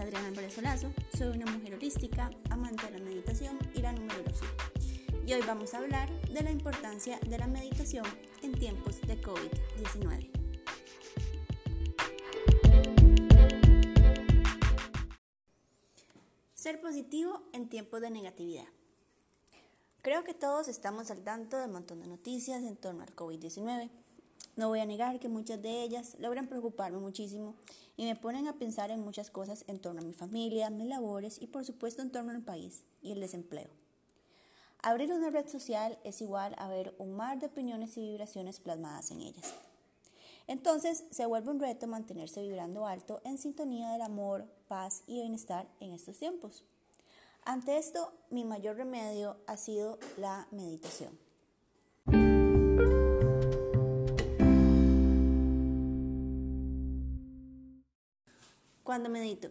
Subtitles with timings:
[0.00, 0.54] Adriana Álvarez
[1.16, 4.48] soy una mujer holística, amante de la meditación y la numerología.
[5.26, 8.04] Y hoy vamos a hablar de la importancia de la meditación
[8.42, 10.30] en tiempos de COVID-19.
[16.54, 18.66] Ser positivo en tiempos de negatividad.
[20.02, 23.90] Creo que todos estamos al tanto del montón de noticias en torno al COVID-19
[24.58, 27.54] no voy a negar que muchas de ellas logran preocuparme muchísimo
[27.96, 31.40] y me ponen a pensar en muchas cosas en torno a mi familia, mis labores
[31.40, 33.68] y por supuesto en torno al país y el desempleo.
[34.82, 39.12] Abrir una red social es igual a ver un mar de opiniones y vibraciones plasmadas
[39.12, 39.54] en ellas.
[40.48, 45.68] Entonces se vuelve un reto mantenerse vibrando alto en sintonía del amor, paz y bienestar
[45.78, 46.64] en estos tiempos.
[47.44, 51.27] Ante esto, mi mayor remedio ha sido la meditación.
[58.98, 59.48] Cuando medito,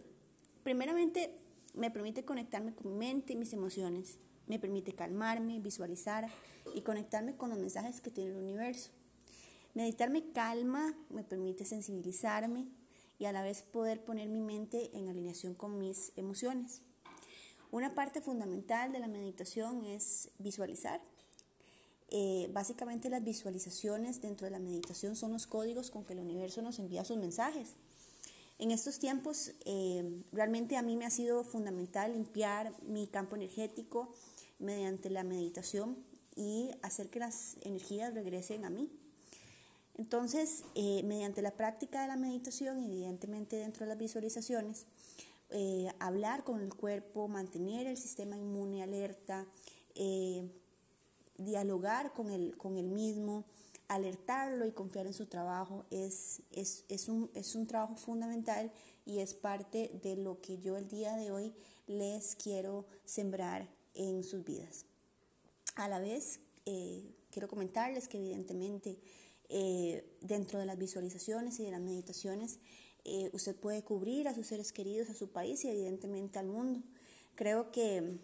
[0.62, 1.34] primeramente
[1.72, 6.28] me permite conectarme con mi mente y mis emociones, me permite calmarme, visualizar
[6.74, 8.90] y conectarme con los mensajes que tiene el universo.
[9.72, 12.68] Meditar me calma, me permite sensibilizarme
[13.18, 16.82] y a la vez poder poner mi mente en alineación con mis emociones.
[17.70, 21.00] Una parte fundamental de la meditación es visualizar.
[22.10, 26.60] Eh, básicamente las visualizaciones dentro de la meditación son los códigos con que el universo
[26.60, 27.76] nos envía sus mensajes.
[28.58, 34.12] En estos tiempos eh, realmente a mí me ha sido fundamental limpiar mi campo energético
[34.58, 35.96] mediante la meditación
[36.34, 38.90] y hacer que las energías regresen a mí.
[39.96, 44.86] Entonces, eh, mediante la práctica de la meditación, evidentemente dentro de las visualizaciones,
[45.50, 49.46] eh, hablar con el cuerpo, mantener el sistema inmune alerta,
[51.36, 53.44] dialogar con el, con el mismo,
[53.88, 58.70] alertarlo y confiar en su trabajo es, es, un, es un trabajo fundamental
[59.06, 61.54] y es parte de lo que yo el día de hoy
[61.86, 64.84] les quiero sembrar en sus vidas.
[65.76, 68.98] A la vez, eh, quiero comentarles que evidentemente
[69.48, 72.58] eh, dentro de las visualizaciones y de las meditaciones,
[73.04, 76.82] eh, usted puede cubrir a sus seres queridos, a su país y evidentemente al mundo.
[77.34, 78.18] Creo que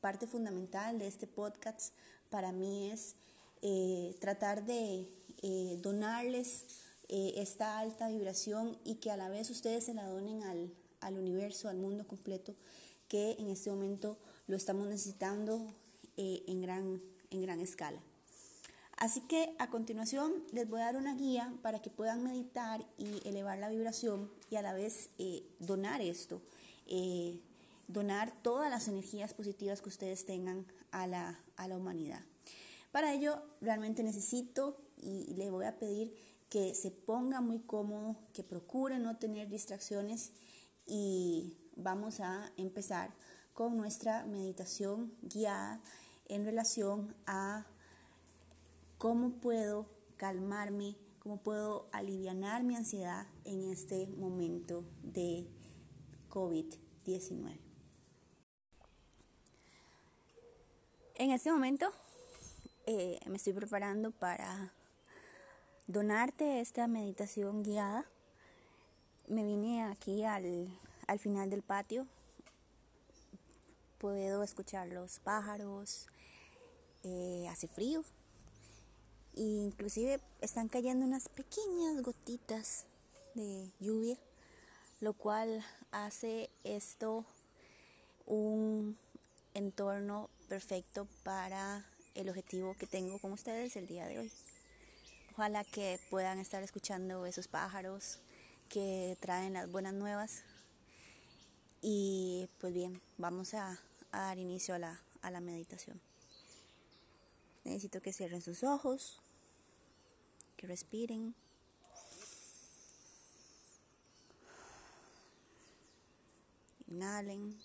[0.00, 1.92] parte fundamental de este podcast
[2.30, 3.16] para mí es
[3.60, 5.08] eh, tratar de
[5.42, 6.64] eh, donarles
[7.08, 11.18] eh, esta alta vibración y que a la vez ustedes se la donen al, al,
[11.18, 12.54] universo, al mundo completo,
[13.08, 15.66] que en este momento lo estamos necesitando
[16.16, 18.00] en, gran, en gran escala.
[18.96, 23.26] Así que a continuación les voy a dar una guía para que puedan meditar y
[23.28, 25.10] elevar la vibración y a la vez
[25.60, 26.42] donar esto,
[27.86, 32.22] donar todas las energías positivas que ustedes tengan a la, a la humanidad.
[32.90, 36.14] Para ello realmente necesito y le voy a pedir
[36.48, 40.32] que se ponga muy cómodo, que procure no tener distracciones
[40.86, 43.14] y vamos a empezar
[43.52, 45.82] con nuestra meditación guiada
[46.26, 47.66] en relación a
[48.96, 55.48] cómo puedo calmarme, cómo puedo aliviar mi ansiedad en este momento de
[56.30, 57.58] COVID-19.
[61.16, 61.92] En este momento
[62.90, 64.72] eh, me estoy preparando para
[65.88, 68.06] donarte esta meditación guiada.
[69.26, 70.70] Me vine aquí al,
[71.18, 72.06] final del patio.
[73.98, 76.06] Puedo escuchar los pájaros.
[77.04, 78.02] Eh, hace frío.
[79.36, 82.86] E inclusive están cayendo unas pequeñas gotitas
[83.34, 84.16] de lluvia,
[85.00, 85.62] lo cual
[85.92, 87.26] hace esto
[88.24, 88.96] un
[89.52, 91.84] entorno perfecto para
[92.14, 94.32] el objetivo que tengo con ustedes el día de hoy.
[95.32, 98.18] Ojalá que puedan estar escuchando esos pájaros
[98.68, 100.42] que traen las buenas nuevas.
[101.80, 103.78] Y pues bien, vamos a,
[104.10, 106.00] dar inicio a la, a la meditación.
[107.64, 109.20] Necesito que cierren sus ojos,
[110.56, 111.34] que respiren.
[116.88, 117.60] Inhalen,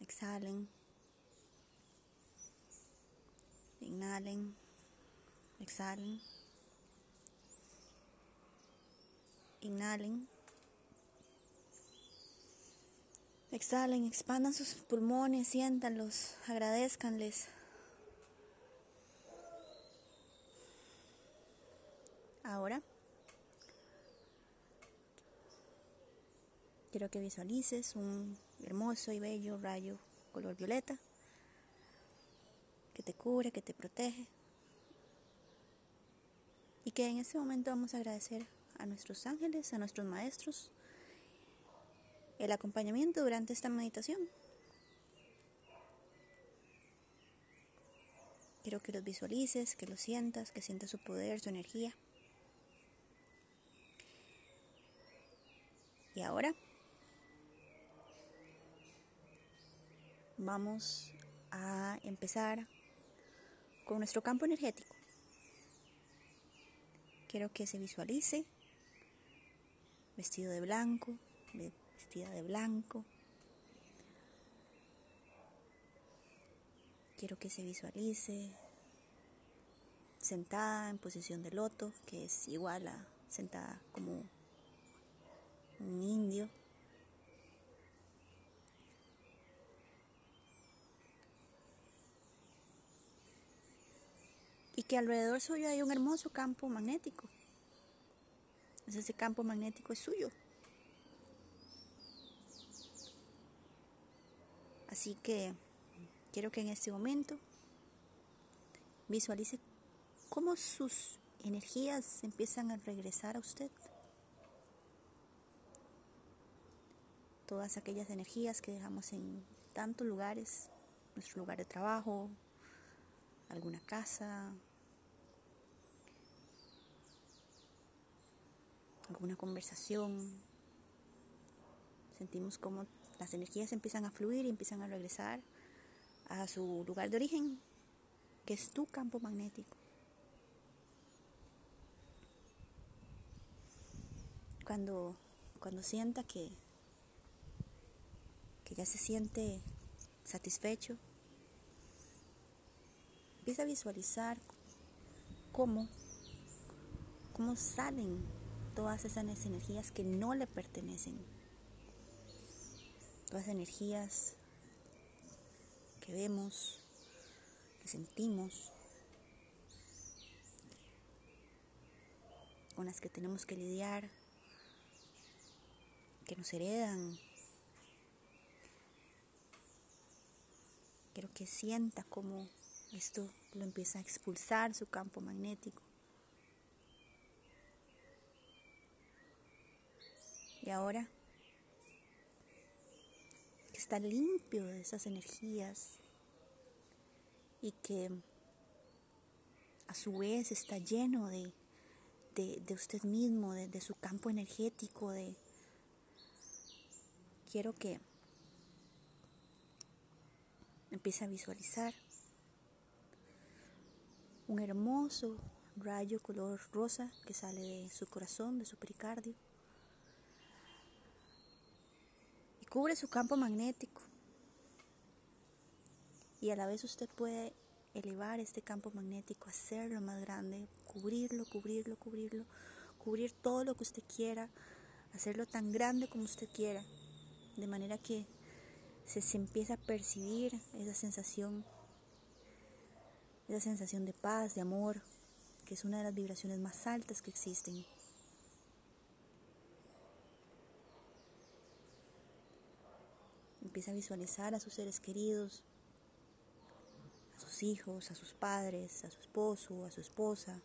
[0.00, 0.68] exhalen.
[3.90, 4.54] Inhalen,
[5.58, 6.20] exhalen.
[9.62, 10.28] Inhalen.
[13.50, 17.48] Exhalen, expandan sus pulmones, siéntanlos, agradezcanles.
[22.44, 22.80] Ahora
[26.92, 29.98] quiero que visualices un hermoso y bello rayo
[30.32, 30.98] color violeta
[33.00, 34.26] que te cubre, que te protege.
[36.84, 38.46] Y que en este momento vamos a agradecer
[38.78, 40.70] a nuestros ángeles, a nuestros maestros,
[42.38, 44.18] el acompañamiento durante esta meditación.
[48.62, 51.96] Quiero que los visualices, que los sientas, que sientas su poder, su energía.
[56.14, 56.54] Y ahora
[60.36, 61.10] vamos
[61.50, 62.66] a empezar
[63.90, 64.94] con nuestro campo energético.
[67.26, 68.44] Quiero que se visualice
[70.16, 71.18] vestido de blanco,
[71.54, 73.04] vestida de blanco.
[77.18, 78.52] Quiero que se visualice
[80.20, 84.22] sentada en posición de loto, que es igual a sentada como
[85.80, 86.19] un indio.
[94.80, 97.28] Y que alrededor suyo hay un hermoso campo magnético.
[98.86, 100.30] Ese campo magnético es suyo.
[104.88, 105.52] Así que
[106.32, 107.36] quiero que en este momento
[109.06, 109.58] visualice
[110.30, 113.70] cómo sus energías empiezan a regresar a usted.
[117.44, 119.44] Todas aquellas energías que dejamos en
[119.74, 120.70] tantos lugares,
[121.16, 122.30] nuestro lugar de trabajo,
[123.50, 124.54] alguna casa,
[129.10, 130.40] alguna conversación.
[132.16, 132.86] Sentimos como
[133.18, 135.40] las energías empiezan a fluir y empiezan a regresar
[136.28, 137.60] a su lugar de origen,
[138.46, 139.76] que es tu campo magnético.
[144.64, 145.16] Cuando,
[145.58, 146.50] cuando sienta que,
[148.64, 149.60] que ya se siente
[150.22, 150.96] satisfecho,
[153.40, 154.38] empieza a visualizar
[155.50, 155.88] cómo,
[157.32, 158.39] cómo salen
[158.80, 161.22] todas esas energías que no le pertenecen.
[163.26, 164.36] Todas las energías
[166.00, 166.80] que vemos,
[167.82, 168.72] que sentimos,
[172.74, 174.08] con las que tenemos que lidiar,
[176.24, 177.18] que nos heredan.
[181.12, 182.48] Quiero que sienta cómo
[182.94, 185.89] esto lo empieza a expulsar su campo magnético.
[190.72, 191.08] Ahora
[193.72, 195.98] que está limpio de esas energías
[197.62, 198.10] y que
[199.86, 201.52] a su vez está lleno de,
[202.36, 205.36] de, usted mismo, de, de su campo energético, de
[207.50, 208.00] quiero que
[210.90, 211.94] empiece a visualizar
[214.46, 215.36] un hermoso
[215.76, 219.34] rayo color rosa que sale de su corazón, de su pericardio.
[222.70, 224.00] Cubre su campo magnético.
[226.40, 227.52] Y a la vez usted puede
[227.94, 232.46] elevar este campo magnético, hacerlo más grande, cubrirlo, cubrirlo, cubrirlo,
[232.98, 234.48] cubrir todo lo que usted quiera,
[235.12, 236.82] hacerlo tan grande como usted quiera,
[237.56, 238.24] de manera que
[239.04, 241.64] se, se empieza a percibir esa sensación,
[243.48, 245.02] esa sensación de paz, de amor,
[245.66, 247.84] que es una de las vibraciones más altas que existen.
[253.70, 255.62] Empieza a visualizar a sus seres queridos,
[257.36, 260.60] a sus hijos, a sus padres, a su esposo, a su esposa.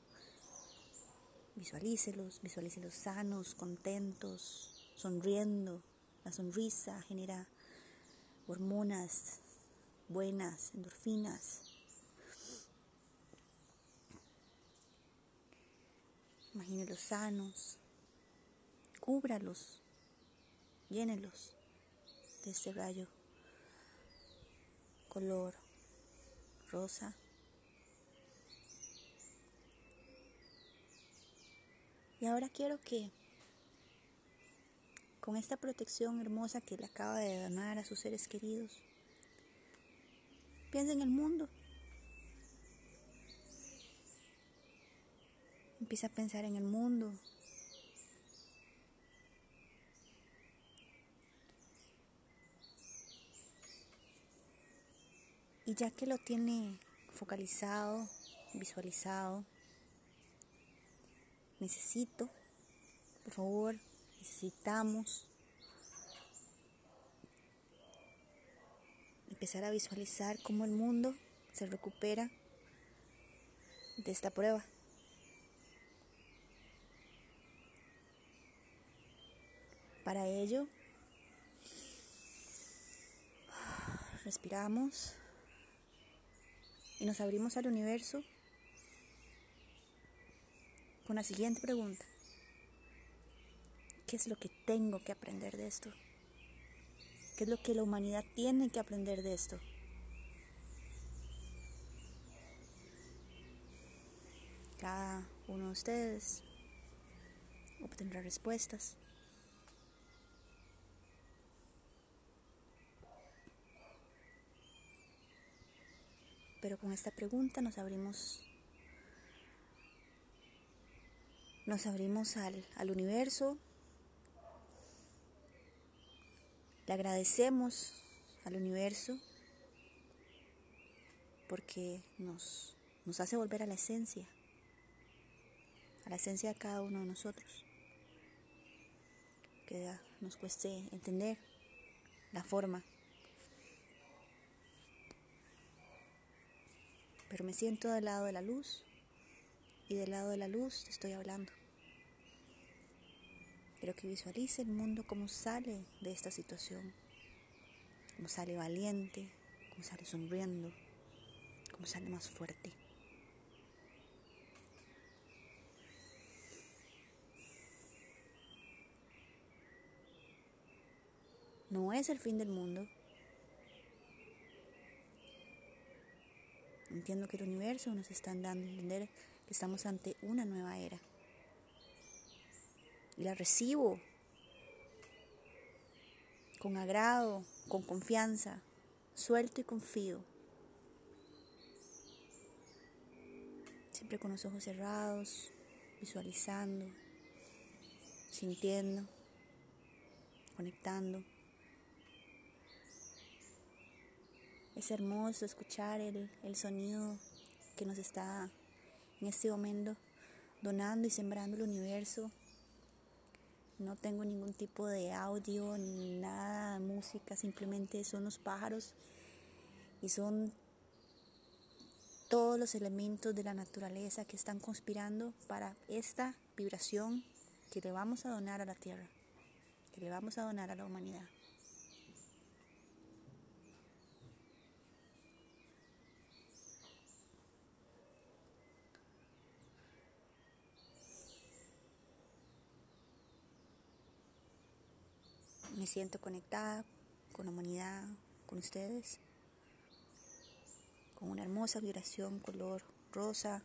[1.55, 5.83] Visualícelos, visualícelos sanos, contentos, sonriendo.
[6.23, 7.47] La sonrisa genera
[8.47, 9.39] hormonas
[10.07, 11.61] buenas, endorfinas.
[16.55, 17.77] Imagínelos sanos,
[18.99, 19.79] cúbralos,
[20.89, 21.54] llénelos
[22.45, 23.07] de este rayo
[25.09, 25.55] color
[26.69, 27.13] rosa.
[32.19, 33.11] Y ahora quiero que
[35.19, 38.71] con esta protección hermosa que le acaba de donar a sus seres queridos,
[40.71, 41.49] piensa en el mundo.
[45.81, 47.11] Empieza a pensar en el mundo,
[55.67, 56.77] Y ya que lo tiene
[57.11, 58.07] focalizado,
[58.53, 59.43] visualizado,
[61.59, 62.29] necesito,
[63.23, 63.75] por favor,
[64.19, 65.25] necesitamos
[69.31, 71.15] empezar a visualizar cómo el mundo
[71.51, 72.29] se recupera
[73.97, 74.63] de esta prueba.
[80.03, 80.67] Para ello,
[84.23, 85.15] respiramos
[87.05, 88.23] nos abrimos al universo
[91.05, 92.03] con la siguiente pregunta.
[94.07, 95.91] ¿Qué es lo que tengo que aprender de esto?
[97.37, 99.59] ¿Qué es lo que la humanidad tiene que aprender de esto?
[104.79, 106.41] Cada uno de ustedes
[107.81, 108.95] obtendrá respuestas.
[116.65, 118.41] Pero con esta pregunta nos abrimos
[121.67, 123.59] nos abrimos al, al universo,
[126.87, 127.93] le agradecemos
[128.45, 129.15] al universo
[131.47, 134.27] porque nos, nos hace volver a la esencia,
[136.07, 137.63] a la esencia de cada uno de nosotros,
[139.67, 139.87] que
[140.19, 141.37] nos cueste entender
[142.31, 142.81] la forma.
[147.35, 148.85] Pero me siento del lado de la luz
[149.89, 151.51] y del lado de la luz te estoy hablando.
[153.77, 156.93] Quiero que visualice el mundo como sale de esta situación,
[158.15, 159.27] como sale valiente,
[159.69, 160.71] como sale sonriendo,
[161.73, 162.71] como sale más fuerte.
[171.69, 172.87] No es el fin del mundo.
[176.89, 179.09] Entiendo que el universo nos está dando a entender
[179.45, 180.99] que estamos ante una nueva era.
[183.17, 183.99] Y la recibo
[186.59, 188.61] con agrado, con confianza,
[189.13, 190.23] suelto y confío.
[193.91, 195.51] Siempre con los ojos cerrados,
[196.01, 196.85] visualizando,
[198.31, 199.07] sintiendo,
[200.55, 201.23] conectando.
[204.75, 207.17] Es hermoso escuchar el, el sonido
[207.77, 208.49] que nos está
[209.21, 209.95] en este momento
[210.61, 212.29] donando y sembrando el universo.
[213.79, 218.93] No tengo ningún tipo de audio ni nada de música, simplemente son los pájaros
[220.01, 220.51] y son
[222.27, 227.23] todos los elementos de la naturaleza que están conspirando para esta vibración
[227.71, 229.07] que le vamos a donar a la tierra,
[229.93, 231.34] que le vamos a donar a la humanidad.
[245.85, 246.83] Me siento conectada
[247.31, 248.03] con la humanidad,
[248.47, 249.19] con ustedes,
[251.13, 253.61] con una hermosa vibración color rosa,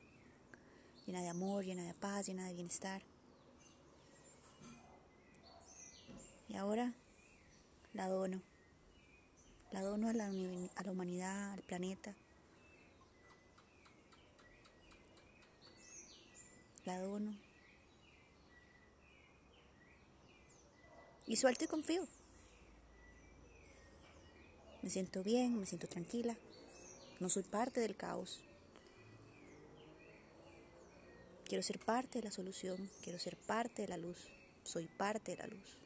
[1.07, 3.01] llena de amor, llena de paz, llena de bienestar.
[6.51, 6.93] Y ahora
[7.95, 8.43] la dono.
[9.71, 10.31] La dono a la,
[10.93, 12.15] humanidad, al planeta.
[16.85, 17.35] La dono
[21.31, 22.09] Y suelto y confío.
[24.83, 26.37] Me siento bien, me siento tranquila.
[27.21, 28.41] No soy parte del caos.
[31.45, 34.19] Quiero ser parte de la solución, quiero ser parte de la luz.
[34.65, 35.79] Soy parte de la luz.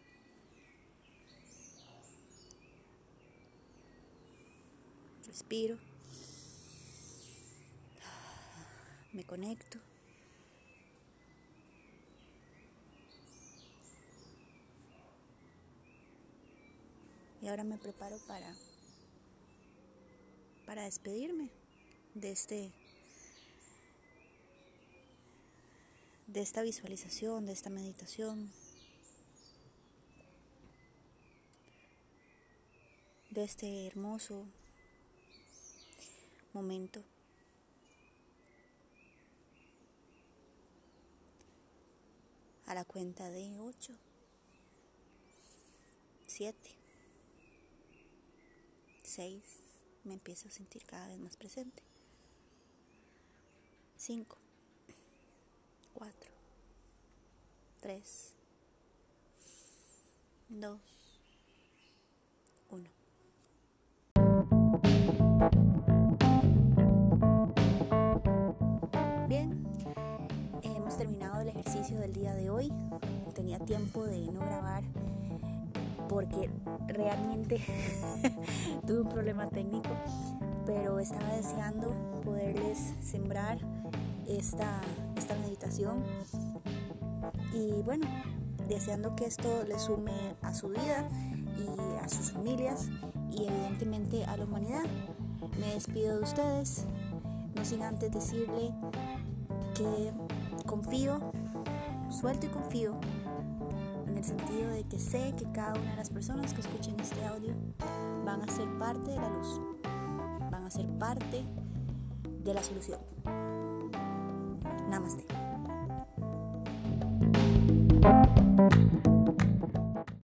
[5.27, 5.79] Respiro.
[9.13, 9.79] Me conecto.
[17.45, 18.55] Y ahora me preparo para
[20.65, 21.51] para despedirme
[22.15, 22.73] de este
[26.27, 28.51] de esta visualización, de esta meditación,
[33.29, 34.47] de este hermoso
[36.55, 37.05] momento.
[42.65, 43.93] A la cuenta de 8,
[46.27, 46.84] 7,
[49.15, 49.45] 6,
[50.03, 51.85] me empiezo a sentir cada vez más presente.
[53.97, 54.37] 5,
[55.93, 56.31] 4,
[57.81, 58.35] 3,
[60.49, 60.81] 2,
[62.71, 62.91] 1.
[69.29, 69.65] Bien,
[70.63, 72.73] hemos terminado el ejercicio del día de hoy.
[73.33, 74.83] Tenía tiempo de no grabar
[76.09, 76.51] porque
[76.87, 77.61] realmente
[78.87, 79.91] tuve un problema técnico,
[80.67, 81.95] pero estaba deseando
[82.25, 83.59] poderles sembrar
[84.27, 84.81] esta,
[85.17, 86.05] esta meditación
[87.53, 88.07] y bueno,
[88.69, 91.09] deseando que esto les sume a su vida
[91.57, 92.89] y a sus familias
[93.31, 94.85] y evidentemente a la humanidad.
[95.61, 96.85] Me despido de ustedes,
[97.55, 98.73] no sin antes decirle
[99.75, 100.13] que
[100.67, 101.21] confío,
[102.11, 102.99] suelto y confío
[104.25, 107.55] el sentido de que sé que cada una de las personas que escuchen este audio
[108.25, 109.61] van a ser parte de la luz,
[110.51, 111.45] van a ser parte
[112.43, 113.01] de la solución.
[114.89, 115.44] Namaste.